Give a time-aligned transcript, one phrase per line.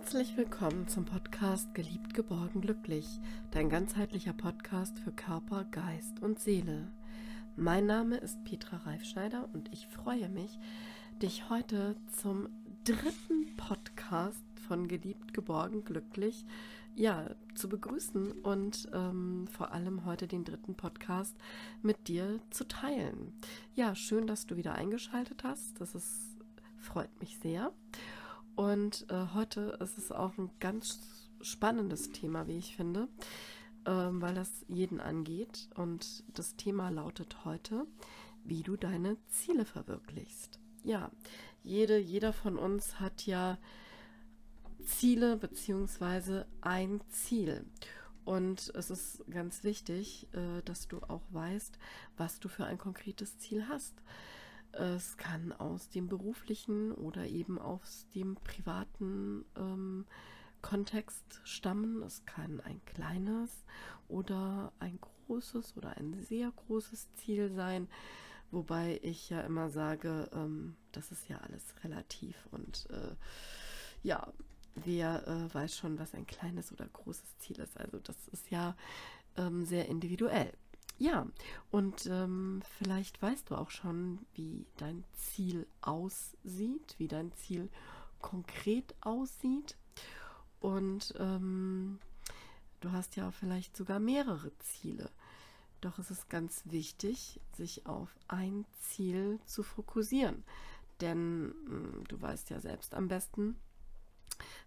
[0.00, 6.90] Herzlich willkommen zum Podcast Geliebt, geborgen, glücklich, dein ganzheitlicher Podcast für Körper, Geist und Seele.
[7.54, 10.58] Mein Name ist Petra Reifschneider und ich freue mich,
[11.20, 12.48] dich heute zum
[12.84, 16.46] dritten Podcast von Geliebt, geborgen, glücklich
[16.96, 21.36] ja, zu begrüßen und ähm, vor allem heute den dritten Podcast
[21.82, 23.34] mit dir zu teilen.
[23.74, 25.78] Ja, schön, dass du wieder eingeschaltet hast.
[25.78, 26.38] Das ist,
[26.78, 27.70] freut mich sehr.
[29.08, 31.00] Äh, heute ist es auch ein ganz
[31.40, 33.08] spannendes Thema, wie ich finde,
[33.86, 35.70] ähm, weil das jeden angeht.
[35.76, 37.86] Und das Thema lautet heute,
[38.44, 40.58] wie du deine Ziele verwirklichst.
[40.84, 41.10] Ja,
[41.62, 43.56] jede, jeder von uns hat ja
[44.84, 47.64] Ziele beziehungsweise ein Ziel.
[48.26, 51.78] Und es ist ganz wichtig, äh, dass du auch weißt,
[52.18, 53.94] was du für ein konkretes Ziel hast.
[54.72, 60.06] Es kann aus dem beruflichen oder eben aus dem privaten ähm,
[60.62, 62.02] Kontext stammen.
[62.02, 63.64] Es kann ein kleines
[64.08, 67.88] oder ein großes oder ein sehr großes Ziel sein.
[68.50, 73.14] Wobei ich ja immer sage, ähm, das ist ja alles relativ und äh,
[74.02, 74.32] ja,
[74.74, 77.78] wer äh, weiß schon, was ein kleines oder großes Ziel ist.
[77.78, 78.76] Also das ist ja
[79.36, 80.52] ähm, sehr individuell.
[81.00, 81.26] Ja,
[81.70, 87.70] und ähm, vielleicht weißt du auch schon, wie dein Ziel aussieht, wie dein Ziel
[88.20, 89.78] konkret aussieht.
[90.60, 92.00] Und ähm,
[92.80, 95.08] du hast ja vielleicht sogar mehrere Ziele.
[95.80, 100.44] Doch es ist ganz wichtig, sich auf ein Ziel zu fokussieren.
[101.00, 103.58] Denn hm, du weißt ja selbst am besten,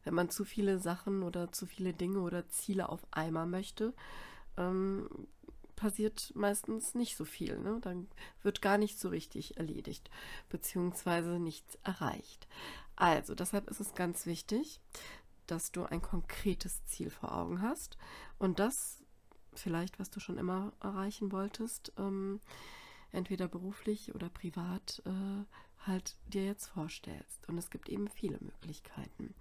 [0.03, 3.93] wenn man zu viele Sachen oder zu viele Dinge oder Ziele auf einmal möchte,
[4.57, 5.07] ähm,
[5.75, 7.57] passiert meistens nicht so viel.
[7.59, 7.79] Ne?
[7.81, 8.07] Dann
[8.41, 10.09] wird gar nicht so richtig erledigt,
[10.49, 12.47] beziehungsweise nichts erreicht.
[12.95, 14.79] Also, deshalb ist es ganz wichtig,
[15.47, 17.97] dass du ein konkretes Ziel vor Augen hast
[18.39, 19.03] und das
[19.55, 22.39] vielleicht, was du schon immer erreichen wolltest, ähm,
[23.11, 25.45] entweder beruflich oder privat, äh,
[25.85, 27.47] halt dir jetzt vorstellst.
[27.47, 29.33] Und es gibt eben viele Möglichkeiten.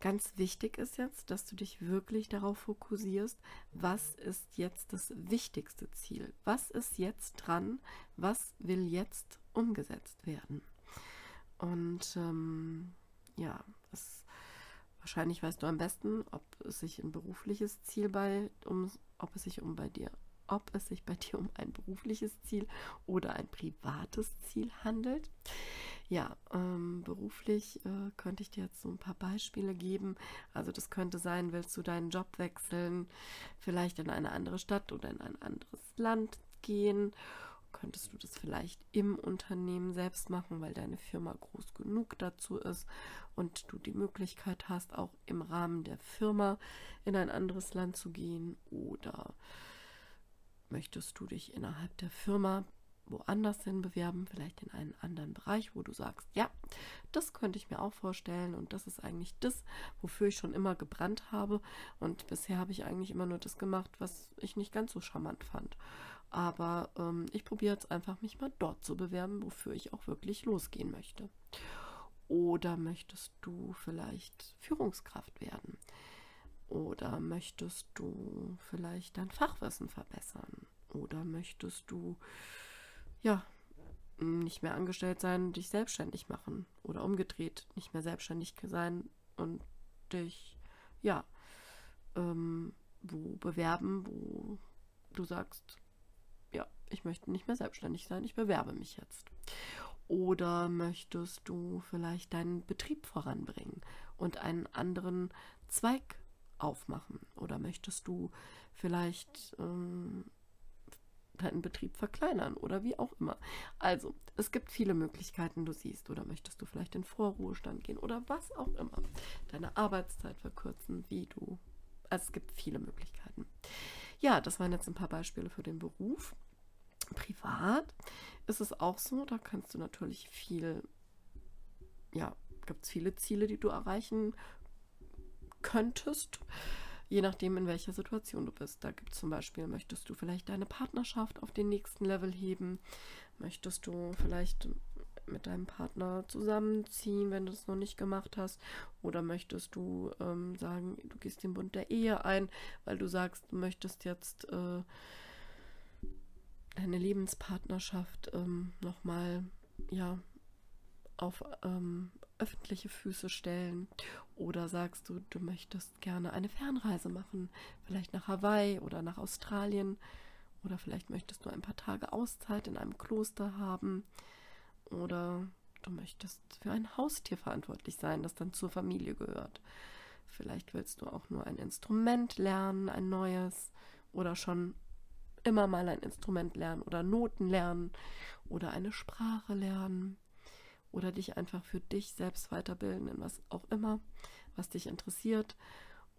[0.00, 3.38] Ganz wichtig ist jetzt, dass du dich wirklich darauf fokussierst,
[3.72, 6.34] was ist jetzt das wichtigste Ziel?
[6.44, 7.80] Was ist jetzt dran?
[8.16, 10.60] Was will jetzt umgesetzt werden?
[11.58, 12.92] Und ähm,
[13.36, 14.24] ja, es,
[15.00, 19.44] wahrscheinlich weißt du am besten, ob es sich ein berufliches Ziel bei, um, ob es
[19.44, 20.10] sich um bei dir,
[20.48, 22.66] ob es sich bei dir um ein berufliches Ziel
[23.06, 25.30] oder ein privates Ziel handelt.
[26.08, 30.14] Ja, ähm, beruflich äh, könnte ich dir jetzt so ein paar Beispiele geben.
[30.54, 33.08] Also das könnte sein, willst du deinen Job wechseln,
[33.58, 37.12] vielleicht in eine andere Stadt oder in ein anderes Land gehen.
[37.72, 42.86] Könntest du das vielleicht im Unternehmen selbst machen, weil deine Firma groß genug dazu ist
[43.34, 46.58] und du die Möglichkeit hast, auch im Rahmen der Firma
[47.04, 48.56] in ein anderes Land zu gehen?
[48.70, 49.34] Oder
[50.70, 52.64] möchtest du dich innerhalb der Firma
[53.08, 56.50] woanders hin bewerben, vielleicht in einen anderen Bereich, wo du sagst, ja,
[57.12, 59.62] das könnte ich mir auch vorstellen und das ist eigentlich das,
[60.02, 61.60] wofür ich schon immer gebrannt habe
[62.00, 65.44] und bisher habe ich eigentlich immer nur das gemacht, was ich nicht ganz so charmant
[65.44, 65.76] fand.
[66.30, 70.44] Aber ähm, ich probiere jetzt einfach, mich mal dort zu bewerben, wofür ich auch wirklich
[70.44, 71.28] losgehen möchte.
[72.28, 75.78] Oder möchtest du vielleicht Führungskraft werden?
[76.68, 80.66] Oder möchtest du vielleicht dein Fachwissen verbessern?
[80.88, 82.16] Oder möchtest du
[83.22, 83.44] ja,
[84.18, 89.62] nicht mehr angestellt sein, dich selbstständig machen oder umgedreht, nicht mehr selbstständig sein und
[90.12, 90.56] dich,
[91.02, 91.24] ja,
[92.14, 92.72] ähm,
[93.02, 94.58] wo bewerben, wo
[95.12, 95.76] du sagst,
[96.52, 99.30] ja, ich möchte nicht mehr selbstständig sein, ich bewerbe mich jetzt.
[100.08, 103.80] Oder möchtest du vielleicht deinen Betrieb voranbringen
[104.16, 105.30] und einen anderen
[105.68, 106.16] Zweig
[106.58, 107.20] aufmachen?
[107.34, 108.30] Oder möchtest du
[108.72, 110.24] vielleicht ähm,
[111.36, 113.38] deinen Betrieb verkleinern oder wie auch immer.
[113.78, 116.10] Also, es gibt viele Möglichkeiten, du siehst.
[116.10, 119.02] Oder möchtest du vielleicht in Vorruhestand gehen oder was auch immer.
[119.48, 121.58] Deine Arbeitszeit verkürzen, wie du.
[122.10, 123.46] Also es gibt viele Möglichkeiten.
[124.20, 126.34] Ja, das waren jetzt ein paar Beispiele für den Beruf.
[127.14, 127.94] Privat
[128.46, 130.82] ist es auch so, da kannst du natürlich viel,
[132.12, 132.34] ja,
[132.66, 134.34] gibt es viele Ziele, die du erreichen
[135.66, 136.38] könntest
[137.08, 138.82] je nachdem, in welcher Situation du bist.
[138.82, 142.78] Da gibt es zum Beispiel, möchtest du vielleicht deine Partnerschaft auf den nächsten Level heben?
[143.38, 144.68] Möchtest du vielleicht
[145.26, 148.60] mit deinem Partner zusammenziehen, wenn du es noch nicht gemacht hast?
[149.02, 152.48] Oder möchtest du ähm, sagen, du gehst den Bund der Ehe ein,
[152.84, 154.82] weil du sagst, du möchtest jetzt äh,
[156.76, 159.44] deine Lebenspartnerschaft ähm, nochmal
[159.90, 160.18] ja,
[161.16, 163.88] auf, ähm, öffentliche Füße stellen?
[164.36, 167.50] Oder sagst du, du möchtest gerne eine Fernreise machen,
[167.84, 169.98] vielleicht nach Hawaii oder nach Australien?
[170.64, 174.04] Oder vielleicht möchtest du ein paar Tage Auszeit in einem Kloster haben?
[174.86, 175.46] Oder
[175.82, 179.60] du möchtest für ein Haustier verantwortlich sein, das dann zur Familie gehört.
[180.26, 183.72] Vielleicht willst du auch nur ein Instrument lernen, ein neues
[184.12, 184.74] oder schon
[185.44, 187.92] immer mal ein Instrument lernen oder Noten lernen
[188.48, 190.16] oder eine Sprache lernen
[190.92, 194.00] oder dich einfach für dich selbst weiterbilden in was auch immer,
[194.54, 195.56] was dich interessiert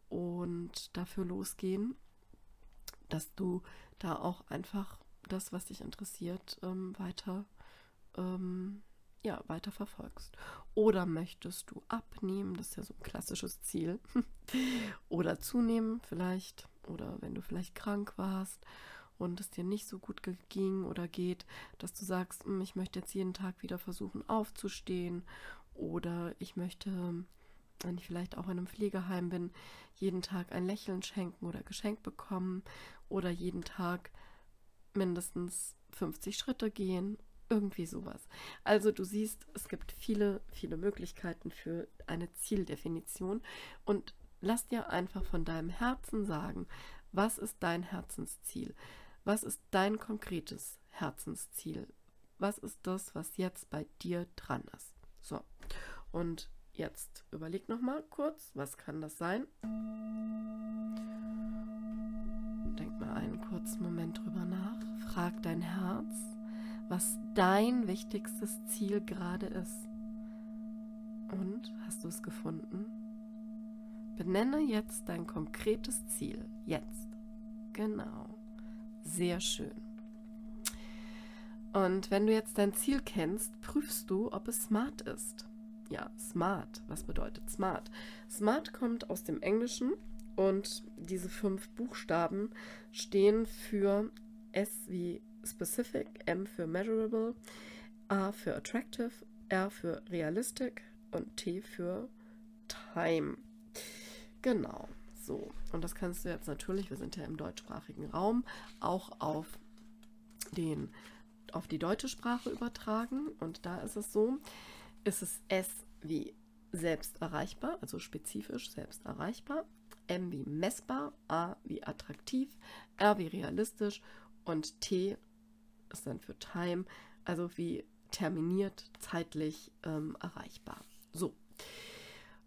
[0.09, 1.95] und dafür losgehen,
[3.09, 3.61] dass du
[3.99, 7.45] da auch einfach das, was dich interessiert, ähm, weiter
[8.15, 8.83] ähm,
[9.23, 10.35] ja, weiter verfolgst.
[10.73, 13.99] Oder möchtest du abnehmen, das ist ja so ein klassisches Ziel.
[15.09, 16.67] oder zunehmen vielleicht.
[16.87, 18.65] Oder wenn du vielleicht krank warst
[19.17, 21.45] und es dir nicht so gut ging oder geht,
[21.77, 25.23] dass du sagst, hm, ich möchte jetzt jeden Tag wieder versuchen aufzustehen.
[25.73, 26.89] Oder ich möchte,
[27.81, 29.51] wenn ich vielleicht auch in einem Pflegeheim bin,
[29.95, 32.63] jeden Tag ein Lächeln schenken oder Geschenk bekommen.
[33.09, 34.11] Oder jeden Tag
[34.93, 37.17] mindestens 50 Schritte gehen
[37.49, 38.27] irgendwie sowas.
[38.63, 43.41] Also du siehst, es gibt viele, viele Möglichkeiten für eine Zieldefinition
[43.85, 46.67] und lass dir einfach von deinem Herzen sagen,
[47.11, 48.75] was ist dein Herzensziel?
[49.27, 51.85] Was ist dein konkretes Herzensziel?
[52.39, 54.95] Was ist das, was jetzt bei dir dran ist?
[55.19, 55.41] So,
[56.13, 59.45] und jetzt überleg noch mal kurz, was kann das sein?
[62.79, 65.11] Denk mal einen kurzen Moment drüber nach.
[65.11, 66.37] Frag dein Herz
[66.89, 69.89] was dein wichtigstes Ziel gerade ist.
[71.33, 72.85] Und hast du es gefunden?
[74.15, 76.49] Benenne jetzt dein konkretes Ziel.
[76.65, 77.09] Jetzt.
[77.73, 78.36] Genau.
[79.07, 79.71] Sehr schön.
[81.73, 85.47] Und wenn du jetzt dein Ziel kennst, prüfst du, ob es smart ist.
[85.89, 86.83] Ja, smart.
[86.87, 87.89] Was bedeutet smart?
[88.29, 89.93] Smart kommt aus dem Englischen
[90.35, 92.51] und diese fünf Buchstaben
[92.91, 94.11] stehen für
[94.51, 97.33] S wie Specific, M für Measurable,
[98.09, 99.11] A für Attractive,
[99.47, 100.81] R für Realistic
[101.11, 102.09] und T für
[102.93, 103.37] Time.
[104.41, 104.89] Genau,
[105.27, 105.51] so.
[105.71, 108.43] Und das kannst du jetzt natürlich, wir sind ja im deutschsprachigen Raum,
[108.79, 109.45] auch auf
[110.51, 110.89] den
[111.53, 113.29] auf die deutsche Sprache übertragen.
[113.39, 114.37] Und da ist es so,
[115.03, 115.69] ist es S
[116.01, 116.33] wie
[116.71, 119.65] selbst erreichbar, also spezifisch selbst erreichbar,
[120.07, 122.49] M wie messbar, A wie attraktiv,
[122.97, 124.01] R wie realistisch
[124.43, 125.17] und T
[125.91, 126.83] ist dann für Time,
[127.23, 130.83] also wie terminiert, zeitlich ähm, erreichbar.
[131.13, 131.33] So,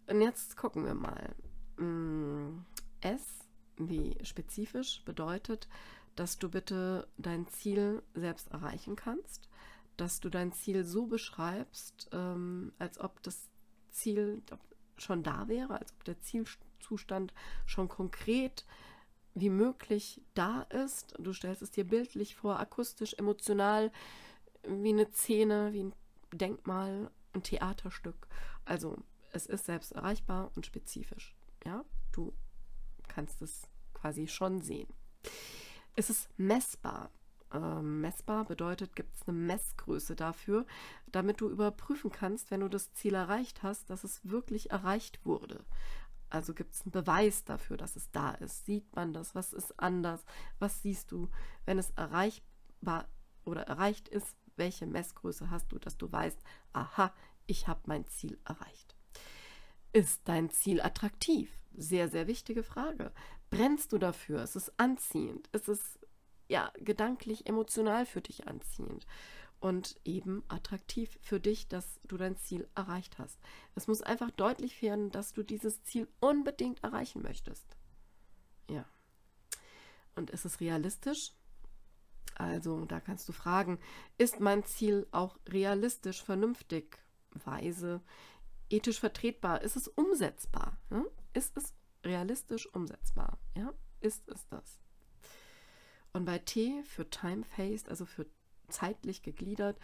[0.07, 1.33] und jetzt gucken wir mal.
[1.77, 2.65] Mm,
[3.01, 3.39] S
[3.77, 5.67] wie spezifisch bedeutet,
[6.15, 9.49] dass du bitte dein Ziel selbst erreichen kannst,
[9.97, 13.49] dass du dein Ziel so beschreibst, ähm, als ob das
[13.89, 14.41] Ziel
[14.97, 17.33] schon da wäre, als ob der Zielzustand
[17.65, 18.65] schon konkret
[19.33, 21.15] wie möglich da ist.
[21.17, 23.91] Du stellst es dir bildlich vor, akustisch, emotional,
[24.63, 25.93] wie eine Szene, wie ein
[26.33, 28.27] Denkmal, ein Theaterstück.
[28.65, 28.97] Also
[29.31, 31.35] es ist selbst erreichbar und spezifisch.
[31.65, 32.33] Ja, du
[33.11, 34.87] kannst es quasi schon sehen.
[35.95, 37.11] Es ist messbar.
[37.53, 40.65] Ähm, messbar bedeutet, gibt es eine Messgröße dafür,
[41.11, 45.65] damit du überprüfen kannst, wenn du das Ziel erreicht hast, dass es wirklich erreicht wurde.
[46.29, 48.65] Also gibt es einen Beweis dafür, dass es da ist.
[48.65, 49.35] Sieht man das?
[49.35, 50.23] Was ist anders?
[50.59, 51.29] Was siehst du,
[51.65, 53.09] wenn es erreichbar
[53.43, 54.37] oder erreicht ist?
[54.55, 56.39] Welche Messgröße hast du, dass du weißt,
[56.71, 57.13] aha,
[57.47, 58.95] ich habe mein Ziel erreicht?
[59.91, 61.60] Ist dein Ziel attraktiv?
[61.75, 63.11] Sehr, sehr wichtige Frage.
[63.49, 64.43] Brennst du dafür?
[64.43, 65.47] Ist es anziehend?
[65.53, 65.99] Ist es
[66.47, 69.05] ja gedanklich, emotional für dich anziehend?
[69.61, 73.39] und eben attraktiv für dich, dass du dein Ziel erreicht hast.
[73.75, 77.77] Es muss einfach deutlich werden, dass du dieses Ziel unbedingt erreichen möchtest.
[78.69, 78.85] Ja.
[80.15, 81.33] Und ist es realistisch?
[82.35, 83.79] Also, da kannst du fragen,
[84.17, 86.97] ist mein Ziel auch realistisch, vernünftig,
[87.45, 88.01] weise,
[88.69, 89.61] ethisch vertretbar?
[89.61, 90.77] Ist es umsetzbar?
[90.89, 91.05] Ja?
[91.33, 91.73] Ist es
[92.03, 93.37] realistisch umsetzbar?
[93.55, 93.73] Ja?
[93.99, 94.79] Ist es das?
[96.13, 98.25] Und bei T für time-faced, also für
[98.67, 99.79] zeitlich gegliedert.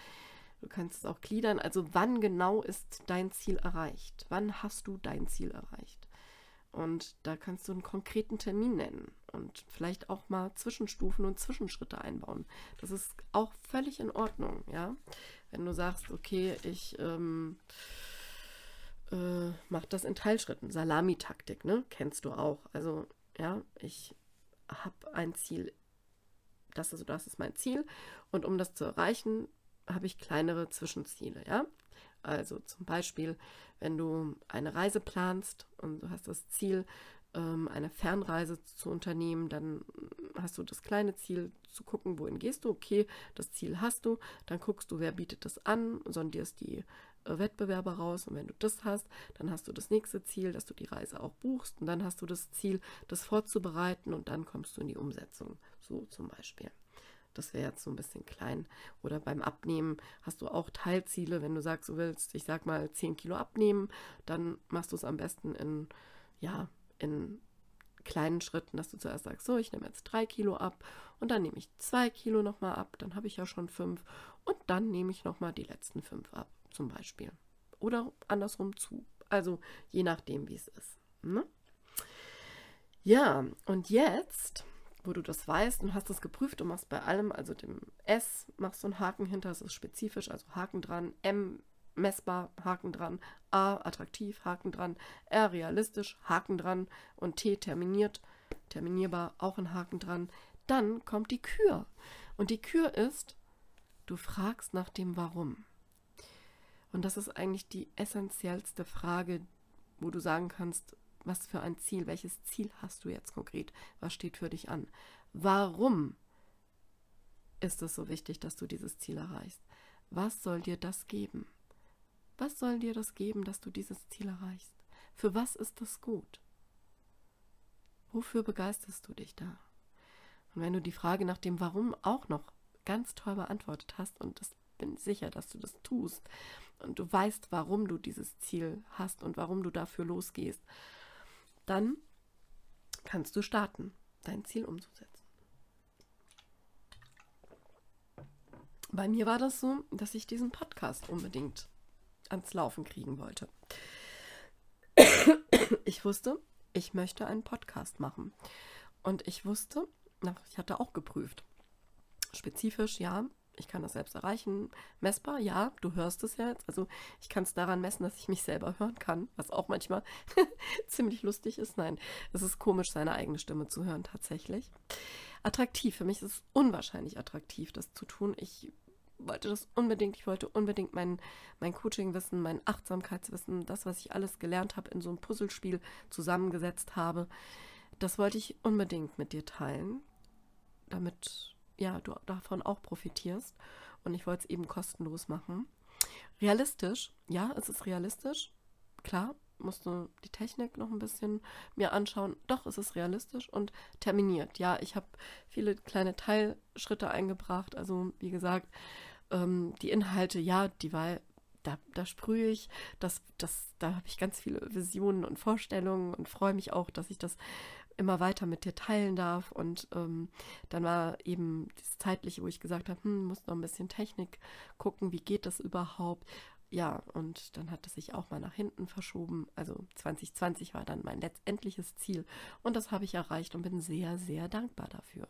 [0.62, 1.60] Du kannst es auch gliedern.
[1.60, 4.26] Also wann genau ist dein Ziel erreicht?
[4.30, 6.08] Wann hast du dein Ziel erreicht?
[6.72, 12.02] Und da kannst du einen konkreten Termin nennen und vielleicht auch mal Zwischenstufen und Zwischenschritte
[12.02, 12.46] einbauen.
[12.78, 14.96] Das ist auch völlig in Ordnung, ja.
[15.52, 17.58] Wenn du sagst, okay, ich ähm,
[19.12, 21.84] äh, mache das in Teilschritten, Salamitaktik, ne?
[21.90, 22.60] Kennst du auch.
[22.74, 24.16] Also, ja, ich
[24.70, 25.74] habe ein Ziel
[26.78, 27.86] das, also das ist mein Ziel.
[28.32, 29.48] Und um das zu erreichen,
[29.88, 31.66] habe ich kleinere Zwischenziele, ja.
[32.24, 33.38] Also zum Beispiel,
[33.80, 36.86] wenn du eine Reise planst und du hast das Ziel,
[37.34, 39.86] ähm, eine Fernreise zu unternehmen, dann
[40.36, 42.70] hast du das kleine Ziel zu gucken, wohin gehst du.
[42.70, 44.18] Okay, das Ziel hast du.
[44.46, 46.84] Dann guckst du, wer bietet das an, sondierst die
[47.28, 48.28] Wettbewerber raus.
[48.28, 51.22] Und wenn du das hast, dann hast du das nächste Ziel, dass du die Reise
[51.22, 51.80] auch buchst.
[51.82, 55.58] Und dann hast du das Ziel, das vorzubereiten und dann kommst du in die Umsetzung.
[55.82, 56.72] So zum Beispiel.
[57.34, 58.66] Das wäre jetzt so ein bisschen klein.
[59.04, 61.42] Oder beim Abnehmen hast du auch Teilziele.
[61.42, 63.90] Wenn du sagst, du willst, ich sag mal, 10 Kilo abnehmen,
[64.26, 65.88] dann machst du es am besten in,
[66.40, 66.68] ja,
[66.98, 67.40] in
[68.08, 70.84] kleinen Schritten, dass du zuerst sagst, so, ich nehme jetzt drei Kilo ab
[71.20, 74.04] und dann nehme ich zwei Kilo nochmal ab, dann habe ich ja schon fünf
[74.46, 77.32] und dann nehme ich nochmal die letzten fünf ab, zum Beispiel.
[77.80, 79.04] Oder andersrum zu.
[79.30, 81.00] Also je nachdem, wie es ist.
[81.24, 81.44] Ne?
[83.04, 84.64] Ja, und jetzt,
[85.04, 88.46] wo du das weißt und hast es geprüft, du machst bei allem, also dem S,
[88.58, 91.64] machst du einen Haken hinter, das ist spezifisch, also Haken dran, M
[91.96, 93.20] messbar, Haken dran,
[93.50, 98.22] A attraktiv, Haken dran, R realistisch, Haken dran und T terminiert,
[98.70, 100.30] terminierbar, auch ein Haken dran.
[100.68, 101.88] Dann kommt die Kür.
[102.36, 103.36] Und die Kür ist,
[104.06, 105.66] du fragst nach dem Warum.
[106.98, 109.46] Und das ist eigentlich die essentiellste Frage,
[110.00, 114.16] wo du sagen kannst, was für ein Ziel, welches Ziel hast du jetzt konkret, was
[114.16, 114.88] steht für dich an.
[115.32, 116.16] Warum
[117.60, 119.62] ist es so wichtig, dass du dieses Ziel erreichst?
[120.10, 121.46] Was soll dir das geben?
[122.40, 124.74] Was soll dir das geben, dass du dieses Ziel erreichst?
[125.14, 126.40] Für was ist das gut?
[128.12, 129.60] Wofür begeisterst du dich da?
[130.56, 132.52] Und wenn du die Frage nach dem Warum auch noch
[132.86, 136.22] ganz toll beantwortet hast, und das bin sicher, dass du das tust,
[136.80, 140.62] und du weißt, warum du dieses Ziel hast und warum du dafür losgehst,
[141.66, 141.98] dann
[143.04, 143.94] kannst du starten,
[144.24, 145.26] dein Ziel umzusetzen.
[148.92, 151.68] Bei mir war das so, dass ich diesen Podcast unbedingt
[152.30, 153.48] ans Laufen kriegen wollte.
[155.86, 156.40] Ich wusste,
[156.74, 158.34] ich möchte einen Podcast machen.
[159.04, 159.88] Und ich wusste,
[160.50, 161.44] ich hatte auch geprüft.
[162.34, 163.26] Spezifisch, ja,
[163.60, 164.70] ich kann das selbst erreichen.
[165.02, 166.68] Messbar, ja, du hörst es ja jetzt.
[166.68, 166.88] Also
[167.22, 170.04] ich kann es daran messen, dass ich mich selber hören kann, was auch manchmal
[170.88, 171.78] ziemlich lustig ist.
[171.78, 172.00] Nein,
[172.34, 174.70] es ist komisch, seine eigene Stimme zu hören tatsächlich.
[175.44, 178.36] Attraktiv, für mich ist es unwahrscheinlich attraktiv, das zu tun.
[178.38, 178.72] Ich
[179.20, 180.16] wollte das unbedingt.
[180.16, 181.20] Ich wollte unbedingt mein,
[181.60, 186.96] mein Coaching-Wissen, mein Achtsamkeitswissen, das, was ich alles gelernt habe, in so ein Puzzlespiel zusammengesetzt
[186.96, 187.28] habe.
[188.00, 190.02] Das wollte ich unbedingt mit dir teilen,
[190.90, 193.56] damit ja, du davon auch profitierst.
[194.04, 195.68] Und ich wollte es eben kostenlos machen.
[196.42, 198.52] Realistisch, ja, es ist realistisch.
[199.04, 201.42] Klar, musste die Technik noch ein bisschen
[201.76, 202.36] mir anschauen.
[202.48, 204.60] Doch, es ist realistisch und terminiert.
[204.60, 205.08] Ja, ich habe
[205.50, 207.76] viele kleine Teilschritte eingebracht.
[207.76, 208.68] Also, wie gesagt,
[209.32, 211.20] ähm, die Inhalte, ja, die war,
[211.64, 212.70] da, da sprühe ich,
[213.00, 217.10] das, das, da habe ich ganz viele Visionen und Vorstellungen und freue mich auch, dass
[217.10, 217.36] ich das
[217.98, 219.52] immer weiter mit dir teilen darf.
[219.52, 220.30] Und ähm,
[220.70, 224.40] dann war eben das Zeitliche, wo ich gesagt habe, hm, muss noch ein bisschen Technik
[224.78, 226.26] gucken, wie geht das überhaupt?
[226.70, 229.48] ja, und dann hat es sich auch mal nach hinten verschoben.
[229.56, 232.26] Also 2020 war dann mein letztendliches Ziel.
[232.62, 235.28] Und das habe ich erreicht und bin sehr, sehr dankbar dafür.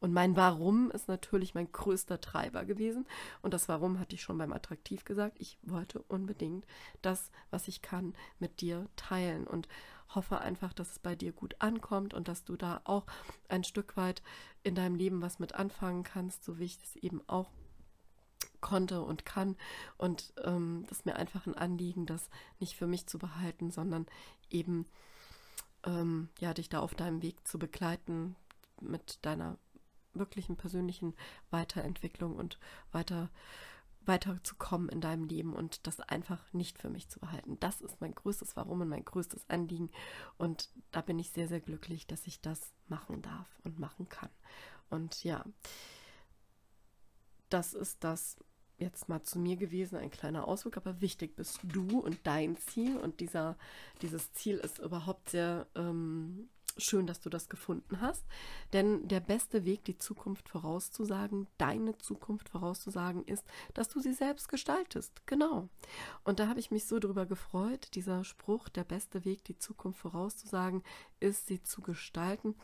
[0.00, 3.06] Und mein Warum ist natürlich mein größter Treiber gewesen.
[3.40, 5.38] Und das Warum hatte ich schon beim Attraktiv gesagt.
[5.40, 6.66] Ich wollte unbedingt
[7.00, 9.68] das, was ich kann, mit dir teilen und
[10.14, 13.06] hoffe einfach, dass es bei dir gut ankommt und dass du da auch
[13.48, 14.22] ein Stück weit
[14.62, 17.50] in deinem Leben was mit anfangen kannst, so wie ich das eben auch
[18.60, 19.56] konnte und kann.
[19.98, 22.30] Und ähm, das ist mir einfach ein Anliegen, das
[22.60, 24.06] nicht für mich zu behalten, sondern
[24.50, 24.86] eben
[25.84, 28.36] ähm, ja, dich da auf deinem Weg zu begleiten
[28.80, 29.58] mit deiner
[30.14, 31.14] wirklichen persönlichen
[31.50, 32.58] Weiterentwicklung und
[32.92, 33.28] weiter
[34.06, 37.58] weiterzukommen in deinem Leben und das einfach nicht für mich zu behalten.
[37.60, 39.90] Das ist mein größtes Warum und mein größtes Anliegen.
[40.38, 44.30] Und da bin ich sehr, sehr glücklich, dass ich das machen darf und machen kann.
[44.90, 45.44] Und ja,
[47.48, 48.36] das ist das,
[48.78, 52.96] jetzt mal zu mir gewesen, ein kleiner Ausflug, aber wichtig bist du und dein Ziel.
[52.96, 53.56] Und dieser,
[54.02, 58.24] dieses Ziel ist überhaupt sehr ähm, schön, dass du das gefunden hast.
[58.72, 64.48] Denn der beste Weg, die Zukunft vorauszusagen, deine Zukunft vorauszusagen, ist, dass du sie selbst
[64.48, 65.22] gestaltest.
[65.26, 65.68] Genau.
[66.24, 67.88] Und da habe ich mich so drüber gefreut.
[67.94, 70.82] Dieser Spruch, der beste Weg, die Zukunft vorauszusagen,
[71.20, 72.54] ist, sie zu gestalten.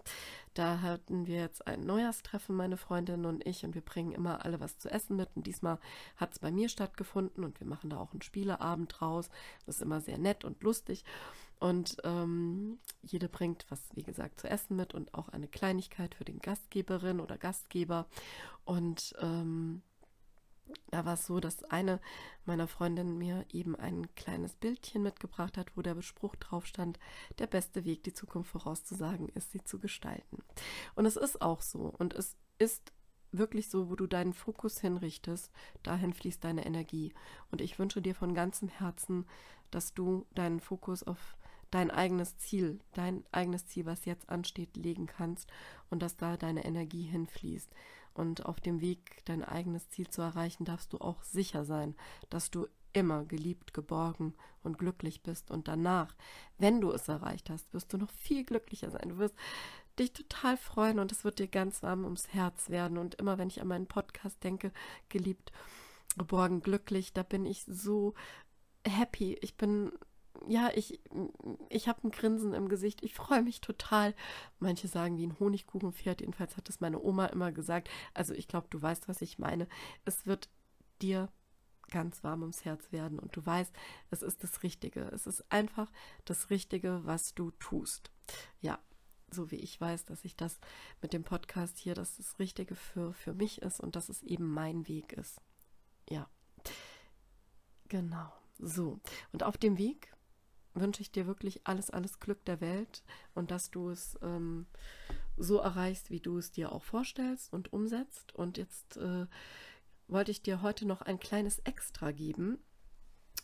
[0.55, 4.61] Da hatten wir jetzt ein Neujahrstreffen, meine Freundin und ich, und wir bringen immer alle
[4.61, 5.29] was zu essen mit.
[5.35, 5.79] Und diesmal
[6.17, 9.29] hat es bei mir stattgefunden und wir machen da auch einen Spieleabend draus.
[9.67, 11.05] Das ist immer sehr nett und lustig.
[11.61, 16.25] Und ähm, jede bringt was, wie gesagt, zu essen mit und auch eine Kleinigkeit für
[16.25, 18.07] den Gastgeberin oder Gastgeber.
[18.65, 19.83] Und ähm,
[20.91, 22.01] da war es so, dass eine
[22.45, 26.99] meiner Freundinnen mir eben ein kleines Bildchen mitgebracht hat, wo der Spruch drauf stand,
[27.39, 30.43] der beste Weg, die Zukunft vorauszusagen, ist, sie zu gestalten.
[30.95, 31.95] Und es ist auch so.
[31.99, 32.93] Und es ist
[33.33, 35.51] wirklich so, wo du deinen Fokus hinrichtest,
[35.83, 37.13] dahin fließt deine Energie.
[37.51, 39.27] Und ich wünsche dir von ganzem Herzen,
[39.71, 41.37] dass du deinen Fokus auf
[41.71, 45.51] dein eigenes Ziel, dein eigenes Ziel, was jetzt ansteht, legen kannst
[45.89, 47.71] und dass da deine Energie hinfließt.
[48.15, 51.95] Und auf dem Weg, dein eigenes Ziel zu erreichen, darfst du auch sicher sein,
[52.29, 55.51] dass du immer geliebt, geborgen und glücklich bist.
[55.51, 56.17] Und danach,
[56.59, 59.11] wenn du es erreicht hast, wirst du noch viel glücklicher sein.
[59.11, 59.37] Du wirst
[59.99, 62.99] dich total freuen und es wird dir ganz warm ums Herz werden.
[62.99, 64.73] Und immer wenn ich an meinen Podcast denke,
[65.09, 65.53] geliebt,
[66.17, 68.15] geborgen, glücklich, da bin ich so
[68.85, 69.39] happy.
[69.41, 69.93] Ich bin
[70.49, 71.01] ja, ich,
[71.69, 73.03] ich habe ein Grinsen im Gesicht.
[73.03, 74.15] Ich freue mich total.
[74.59, 76.21] Manche sagen wie ein Honigkuchenpferd.
[76.21, 77.91] Jedenfalls hat es meine Oma immer gesagt.
[78.15, 79.69] Also ich glaube, du weißt, was ich meine.
[80.05, 80.49] Es wird
[81.03, 81.29] dir
[81.91, 83.73] ganz warm ums Herz werden und du weißt,
[84.11, 85.03] es ist das Richtige.
[85.13, 85.91] Es ist einfach
[86.25, 88.11] das Richtige, was du tust.
[88.61, 88.79] Ja,
[89.31, 90.59] so wie ich weiß, dass ich das
[91.03, 94.53] mit dem Podcast hier, dass das Richtige für, für mich ist und dass es eben
[94.53, 95.41] mein Weg ist.
[96.09, 96.29] Ja.
[97.89, 98.33] Genau.
[98.59, 99.01] So.
[99.33, 100.13] Und auf dem Weg
[100.75, 103.03] wünsche ich dir wirklich alles, alles Glück der Welt
[103.35, 104.67] und dass du es ähm,
[105.37, 108.35] so erreichst, wie du es dir auch vorstellst und umsetzt.
[108.35, 109.27] Und jetzt äh,
[110.09, 112.59] wollte ich dir heute noch ein kleines Extra geben.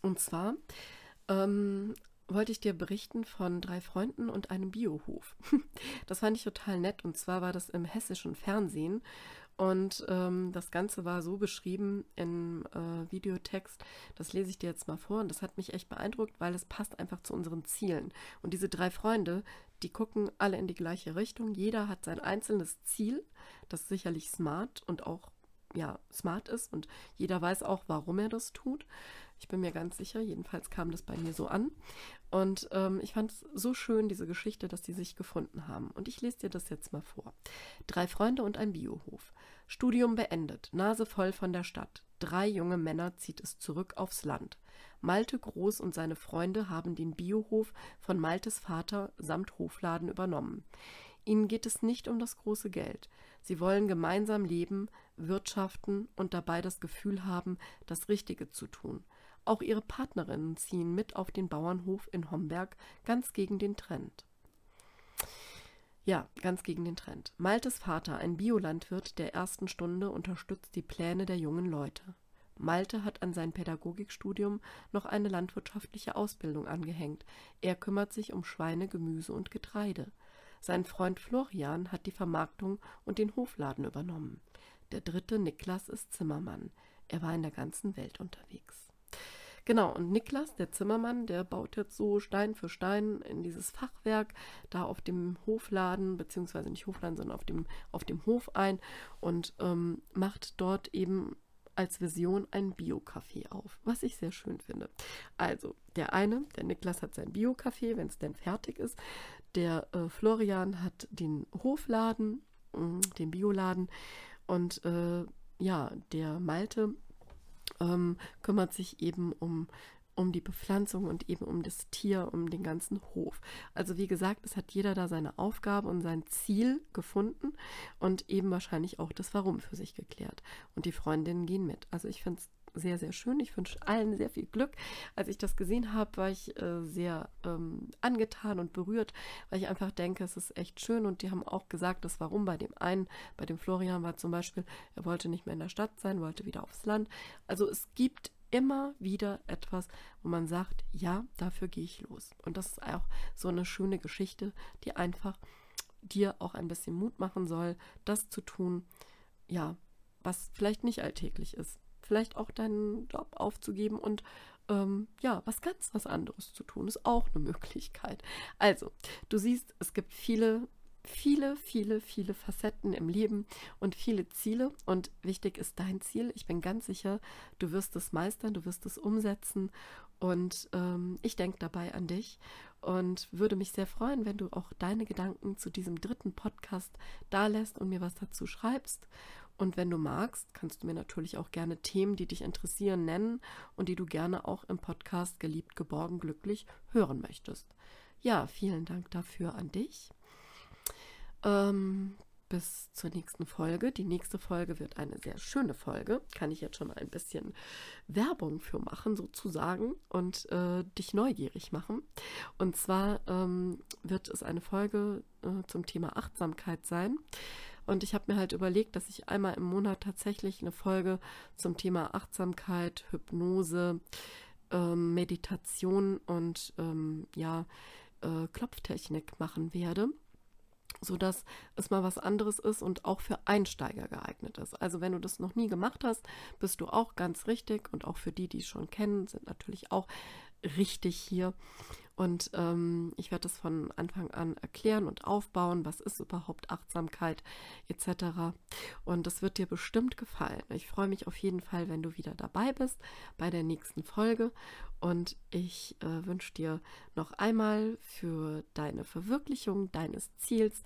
[0.03, 0.55] Und zwar
[1.29, 1.95] ähm,
[2.29, 5.37] wollte ich dir berichten von drei Freunden und einem Biohof.
[6.07, 7.05] Das fand ich total nett.
[7.05, 9.03] Und zwar war das im hessischen Fernsehen.
[9.57, 13.83] Und ähm, das Ganze war so beschrieben im äh, Videotext,
[14.15, 16.67] das lese ich dir jetzt mal vor und das hat mich echt beeindruckt, weil es
[16.67, 18.13] passt einfach zu unseren Zielen.
[18.43, 19.43] Und diese drei Freunde,
[19.83, 21.53] die gucken alle in die gleiche Richtung.
[21.53, 23.25] Jeder hat sein einzelnes Ziel,
[23.71, 25.31] das sicherlich smart und auch
[25.75, 28.87] ja, smart ist und jeder weiß auch, warum er das tut.
[29.39, 31.71] Ich bin mir ganz sicher, jedenfalls kam das bei mir so an.
[32.31, 35.91] Und ähm, ich fand es so schön, diese Geschichte, dass die sich gefunden haben.
[35.91, 37.35] Und ich lese dir das jetzt mal vor.
[37.87, 39.33] Drei Freunde und ein Biohof.
[39.67, 42.03] Studium beendet, Nase voll von der Stadt.
[42.19, 44.59] Drei junge Männer zieht es zurück aufs Land.
[45.01, 50.65] Malte Groß und seine Freunde haben den Biohof von Maltes Vater samt Hofladen übernommen.
[51.25, 53.11] Ihnen geht es nicht um das große Geld.
[53.43, 59.05] Sie wollen gemeinsam leben, wirtschaften und dabei das Gefühl haben, das Richtige zu tun.
[59.47, 64.27] Auch ihre Partnerinnen ziehen mit auf den Bauernhof in Homberg, ganz gegen den Trend.
[66.05, 67.33] Ja, ganz gegen den Trend.
[67.39, 72.03] Maltes Vater, ein Biolandwirt der ersten Stunde, unterstützt die Pläne der jungen Leute.
[72.59, 77.25] Malte hat an sein Pädagogikstudium noch eine landwirtschaftliche Ausbildung angehängt.
[77.61, 80.11] Er kümmert sich um Schweine, Gemüse und Getreide.
[80.61, 84.41] Sein Freund Florian hat die Vermarktung und den Hofladen übernommen.
[84.91, 86.73] Der dritte, Niklas, ist Zimmermann.
[87.09, 88.87] Er war in der ganzen Welt unterwegs.
[89.67, 94.33] Genau, und Niklas, der Zimmermann, der baut jetzt so Stein für Stein in dieses Fachwerk
[94.71, 98.79] da auf dem Hofladen, beziehungsweise nicht Hofladen, sondern auf dem, auf dem Hof ein
[99.21, 101.37] und ähm, macht dort eben
[101.75, 104.89] als Vision ein Bio-Café auf, was ich sehr schön finde.
[105.37, 108.97] Also, der eine, der Niklas hat sein Bio-Café, wenn es denn fertig ist.
[109.57, 112.41] Der äh, Florian hat den Hofladen,
[112.73, 113.89] mh, den Bioladen
[114.47, 115.25] und äh,
[115.59, 116.95] ja, der Malte
[117.81, 119.69] ähm, kümmert sich eben um,
[120.15, 123.41] um die Bepflanzung und eben um das Tier, um den ganzen Hof.
[123.75, 127.53] Also wie gesagt, es hat jeder da seine Aufgabe und sein Ziel gefunden
[127.99, 130.43] und eben wahrscheinlich auch das Warum für sich geklärt.
[130.75, 131.87] Und die Freundinnen gehen mit.
[131.91, 133.41] Also ich finde es sehr, sehr schön.
[133.41, 134.73] Ich wünsche allen sehr viel Glück.
[135.17, 139.13] Als ich das gesehen habe, war ich äh, sehr ähm, angetan und berührt,
[139.51, 141.07] weil ich einfach denke, es ist echt schön.
[141.07, 144.31] Und die haben auch gesagt, das Warum bei dem einen, bei dem Florian war zum
[144.31, 147.09] Beispiel, er wollte nicht mehr in der Stadt sein, wollte wieder aufs Land.
[147.47, 149.89] Also es gibt immer wieder etwas,
[150.23, 152.31] wo man sagt, ja, dafür gehe ich los.
[152.45, 154.53] Und das ist auch so eine schöne Geschichte,
[154.85, 155.39] die einfach
[156.03, 158.87] dir auch ein bisschen Mut machen soll, das zu tun,
[159.49, 159.77] ja,
[160.23, 164.23] was vielleicht nicht alltäglich ist vielleicht auch deinen Job aufzugeben und
[164.69, 168.23] ähm, ja, was ganz was anderes zu tun, ist auch eine Möglichkeit.
[168.59, 168.91] Also,
[169.29, 170.67] du siehst, es gibt viele,
[171.05, 173.47] viele, viele, viele Facetten im Leben
[173.79, 174.73] und viele Ziele.
[174.85, 176.33] Und wichtig ist dein Ziel.
[176.35, 177.21] Ich bin ganz sicher,
[177.59, 179.71] du wirst es meistern, du wirst es umsetzen.
[180.19, 182.39] Und ähm, ich denke dabei an dich
[182.81, 186.91] und würde mich sehr freuen, wenn du auch deine Gedanken zu diesem dritten Podcast
[187.31, 189.07] da lässt und mir was dazu schreibst.
[189.59, 193.41] Und wenn du magst, kannst du mir natürlich auch gerne Themen, die dich interessieren, nennen
[193.75, 197.67] und die du gerne auch im Podcast Geliebt, Geborgen, Glücklich hören möchtest.
[198.21, 200.11] Ja, vielen Dank dafür an dich.
[201.43, 202.17] Ähm,
[202.49, 203.93] bis zur nächsten Folge.
[203.93, 206.21] Die nächste Folge wird eine sehr schöne Folge.
[206.35, 207.55] Kann ich jetzt schon mal ein bisschen
[208.09, 212.03] Werbung für machen, sozusagen, und äh, dich neugierig machen.
[212.59, 217.19] Und zwar ähm, wird es eine Folge äh, zum Thema Achtsamkeit sein.
[217.87, 221.19] Und ich habe mir halt überlegt, dass ich einmal im Monat tatsächlich eine Folge
[221.57, 224.01] zum Thema Achtsamkeit, Hypnose,
[224.71, 227.67] ähm, Meditation und ähm, ja,
[228.23, 230.09] äh, Klopftechnik machen werde
[231.01, 231.45] sodass
[231.75, 234.81] es mal was anderes ist und auch für Einsteiger geeignet ist.
[234.81, 236.27] Also wenn du das noch nie gemacht hast,
[236.59, 239.93] bist du auch ganz richtig und auch für die, die es schon kennen, sind natürlich
[239.93, 240.07] auch
[240.77, 241.53] richtig hier.
[242.17, 247.43] Und ähm, ich werde das von Anfang an erklären und aufbauen, was ist überhaupt Achtsamkeit
[247.89, 248.57] etc.
[249.05, 250.63] Und das wird dir bestimmt gefallen.
[250.71, 252.99] Ich freue mich auf jeden Fall, wenn du wieder dabei bist
[253.37, 254.51] bei der nächsten Folge.
[254.99, 256.81] Und ich äh, wünsche dir
[257.15, 260.83] noch einmal für deine Verwirklichung deines Ziels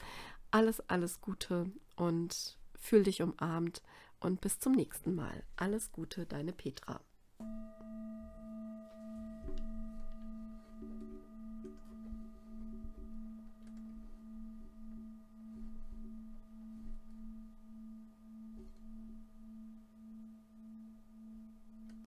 [0.51, 3.83] alles, alles Gute und fühl dich umarmt
[4.19, 5.45] und bis zum nächsten Mal.
[5.57, 7.01] Alles Gute, deine Petra.